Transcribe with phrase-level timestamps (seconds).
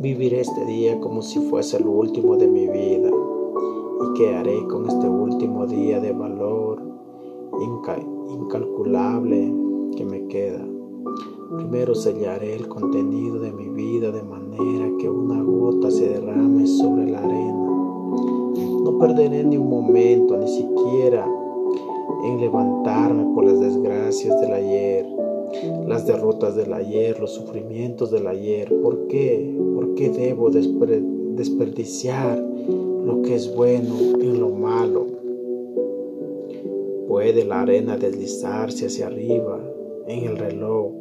[0.00, 3.10] Viviré este día como si fuese el último de mi vida.
[3.10, 6.82] ¿Y qué haré con este último día de valor
[8.30, 9.54] incalculable
[9.96, 10.66] que me queda?
[11.56, 17.10] Primero sellaré el contenido de mi vida de manera que una gota se derrame sobre
[17.10, 17.70] la arena.
[18.84, 21.26] No perderé ni un momento, ni siquiera
[22.24, 25.06] en levantarme por las desgracias del ayer,
[25.86, 28.68] las derrotas del ayer, los sufrimientos del ayer.
[28.82, 29.54] ¿Por qué?
[29.74, 35.06] ¿Por qué debo desperdiciar lo que es bueno en lo malo?
[37.08, 39.60] Puede la arena deslizarse hacia arriba
[40.06, 40.92] en el reloj.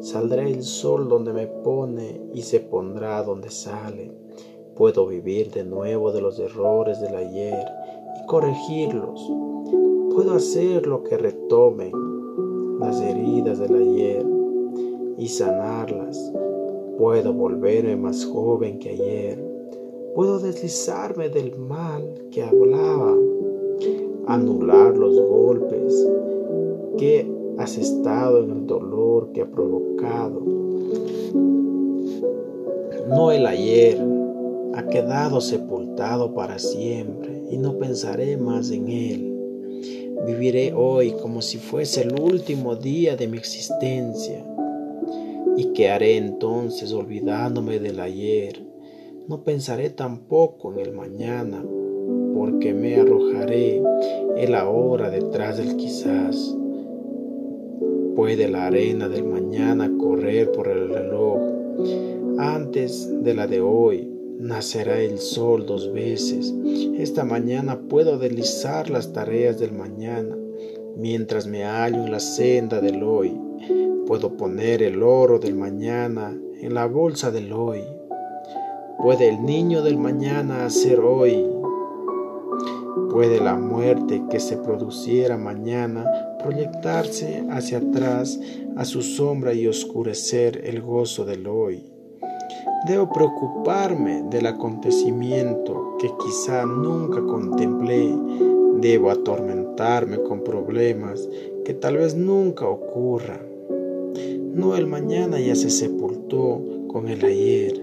[0.00, 4.10] Saldrá el sol donde me pone y se pondrá donde sale.
[4.74, 7.64] Puedo vivir de nuevo de los errores del ayer
[8.20, 9.30] y corregirlos.
[10.14, 11.90] Puedo hacer lo que retomen
[12.78, 14.26] las heridas del ayer
[15.16, 16.32] y sanarlas.
[16.98, 19.42] Puedo volverme más joven que ayer.
[20.14, 23.16] Puedo deslizarme del mal que hablaba,
[24.26, 26.06] anular los golpes
[26.98, 30.42] que has estado en el dolor que ha provocado.
[33.08, 33.98] No el ayer
[34.74, 39.31] ha quedado sepultado para siempre y no pensaré más en él.
[40.24, 44.44] Viviré hoy como si fuese el último día de mi existencia.
[45.56, 48.64] ¿Y qué haré entonces olvidándome del ayer?
[49.26, 51.64] No pensaré tampoco en el mañana,
[52.34, 53.82] porque me arrojaré
[54.36, 56.56] el ahora detrás del quizás.
[58.14, 61.38] Puede la arena del mañana correr por el reloj.
[62.38, 66.54] Antes de la de hoy nacerá el sol dos veces.
[66.96, 70.36] Esta mañana puedo deslizar las tareas del mañana.
[70.96, 73.38] Mientras me hallo en la senda del hoy,
[74.06, 77.82] puedo poner el oro del mañana en la bolsa del hoy.
[78.98, 81.46] Puede el niño del mañana hacer hoy.
[83.10, 86.06] Puede la muerte que se produciera mañana
[86.42, 88.38] proyectarse hacia atrás
[88.76, 91.91] a su sombra y oscurecer el gozo del hoy.
[92.86, 98.12] Debo preocuparme del acontecimiento que quizá nunca contemplé.
[98.80, 101.28] Debo atormentarme con problemas
[101.64, 103.40] que tal vez nunca ocurran.
[104.54, 107.80] No el mañana ya se sepultó con el ayer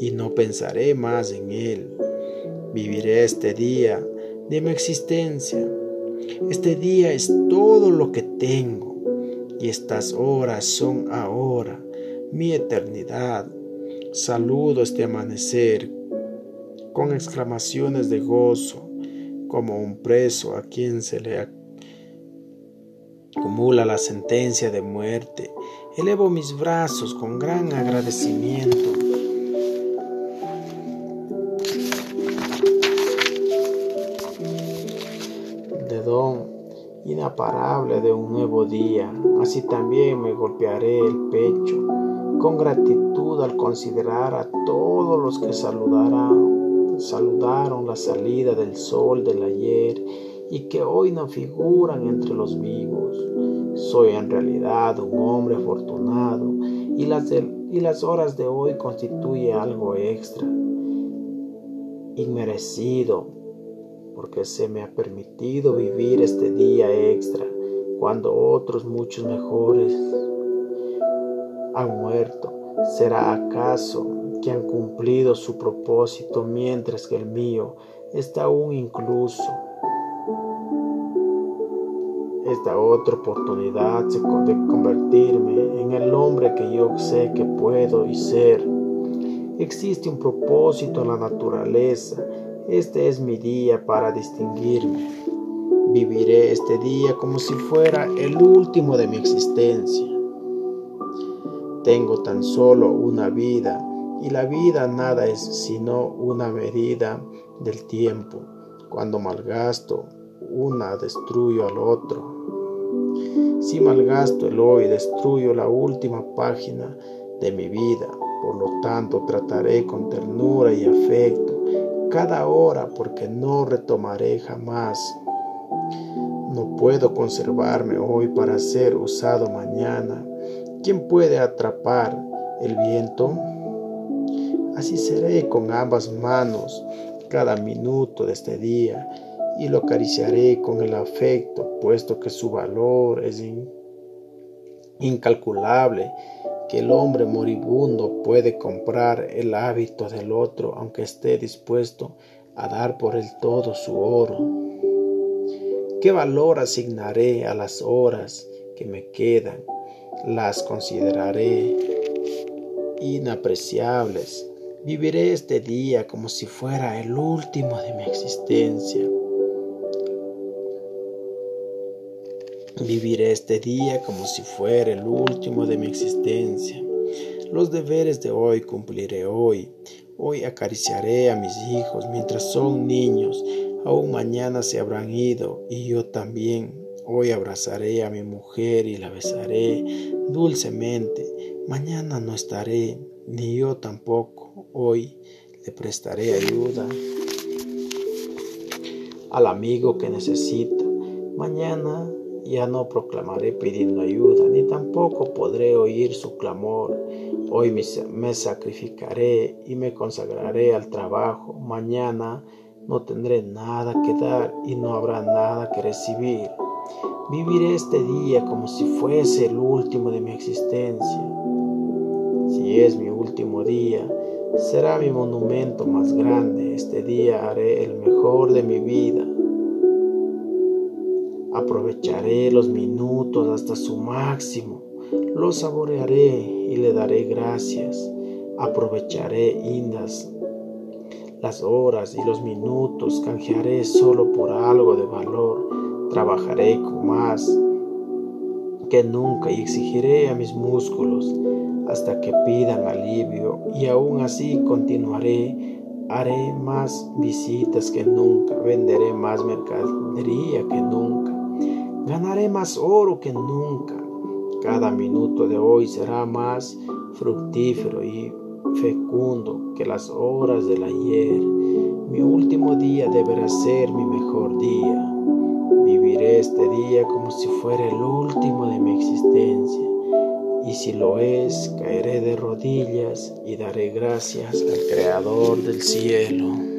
[0.00, 1.90] y no pensaré más en él.
[2.72, 4.04] Viviré este día
[4.48, 5.66] de mi existencia.
[6.50, 8.96] Este día es todo lo que tengo
[9.60, 11.80] y estas horas son ahora
[12.32, 13.46] mi eternidad.
[14.16, 15.92] Saludo este amanecer
[16.94, 18.88] con exclamaciones de gozo,
[19.46, 21.46] como un preso a quien se le
[23.36, 25.50] acumula la sentencia de muerte.
[25.98, 28.92] Elevo mis brazos con gran agradecimiento.
[35.90, 36.50] De don
[37.04, 39.12] inaparable de un nuevo día,
[39.42, 42.05] así también me golpearé el pecho
[42.46, 49.42] con gratitud al considerar a todos los que saludaron, saludaron la salida del sol del
[49.42, 50.00] ayer
[50.48, 53.16] y que hoy no figuran entre los vivos.
[53.74, 56.48] Soy en realidad un hombre afortunado
[56.96, 60.46] y las, y las horas de hoy constituye algo extra,
[62.14, 63.26] inmerecido,
[64.14, 67.44] porque se me ha permitido vivir este día extra
[67.98, 69.92] cuando otros muchos mejores
[71.76, 72.52] han muerto.
[72.96, 74.06] ¿Será acaso
[74.42, 77.76] que han cumplido su propósito mientras que el mío
[78.12, 79.42] está aún incluso?
[82.46, 88.66] Esta otra oportunidad de convertirme en el hombre que yo sé que puedo y ser.
[89.58, 92.24] Existe un propósito en la naturaleza.
[92.68, 95.10] Este es mi día para distinguirme.
[95.88, 100.15] Viviré este día como si fuera el último de mi existencia.
[101.86, 103.78] Tengo tan solo una vida
[104.20, 107.22] y la vida nada es sino una medida
[107.60, 108.40] del tiempo.
[108.90, 110.06] Cuando malgasto
[110.50, 113.60] una, destruyo al otro.
[113.60, 116.98] Si malgasto el hoy, destruyo la última página
[117.40, 118.08] de mi vida.
[118.42, 121.54] Por lo tanto, trataré con ternura y afecto
[122.10, 124.98] cada hora porque no retomaré jamás.
[126.52, 130.26] No puedo conservarme hoy para ser usado mañana
[130.86, 132.16] ¿Quién puede atrapar
[132.60, 133.36] el viento?
[134.76, 136.80] Así seré con ambas manos
[137.28, 139.04] cada minuto de este día
[139.58, 143.42] y lo acariciaré con el afecto, puesto que su valor es
[145.00, 146.12] incalculable
[146.68, 152.14] que el hombre moribundo puede comprar el hábito del otro aunque esté dispuesto
[152.54, 154.38] a dar por el todo su oro.
[156.00, 159.64] ¿Qué valor asignaré a las horas que me quedan?
[160.24, 161.76] Las consideraré
[163.00, 164.48] inapreciables.
[164.84, 169.02] Viviré este día como si fuera el último de mi existencia.
[172.80, 176.82] Viviré este día como si fuera el último de mi existencia.
[177.52, 179.70] Los deberes de hoy cumpliré hoy.
[180.18, 183.44] Hoy acariciaré a mis hijos mientras son niños.
[183.84, 186.85] Aún mañana se habrán ido y yo también.
[187.08, 191.24] Hoy abrazaré a mi mujer y la besaré dulcemente.
[191.68, 192.98] Mañana no estaré,
[193.28, 194.66] ni yo tampoco.
[194.72, 195.16] Hoy
[195.64, 196.84] le prestaré ayuda
[199.30, 200.84] al amigo que necesita.
[201.36, 202.10] Mañana
[202.44, 207.00] ya no proclamaré pidiendo ayuda, ni tampoco podré oír su clamor.
[207.52, 211.52] Hoy me sacrificaré y me consagraré al trabajo.
[211.52, 212.44] Mañana
[212.88, 216.50] no tendré nada que dar y no habrá nada que recibir.
[217.30, 221.32] Viviré este día como si fuese el último de mi existencia.
[222.48, 224.08] Si es mi último día,
[224.56, 226.74] será mi monumento más grande.
[226.74, 229.26] Este día haré el mejor de mi vida.
[231.52, 234.82] Aprovecharé los minutos hasta su máximo.
[235.34, 236.38] Los saborearé
[236.70, 238.12] y le daré gracias.
[238.58, 240.32] Aprovecharé indas
[241.42, 243.20] las horas y los minutos.
[243.24, 245.75] Canjearé solo por algo de valor.
[246.16, 247.46] Trabajaré con más
[248.88, 251.30] que nunca y exigiré a mis músculos
[251.88, 255.76] hasta que pidan alivio y aún así continuaré
[256.08, 261.32] Haré más visitas que nunca, venderé más mercadería que nunca.
[262.06, 264.02] Ganaré más oro que nunca.
[264.62, 266.78] Cada minuto de hoy será más
[267.12, 268.32] fructífero y
[268.80, 271.42] fecundo que las horas del ayer.
[272.10, 275.15] Mi último día deberá ser mi mejor día.
[275.84, 279.86] Viviré este día como si fuera el último de mi existencia.
[280.66, 286.75] Y si lo es, caeré de rodillas y daré gracias al Creador del cielo.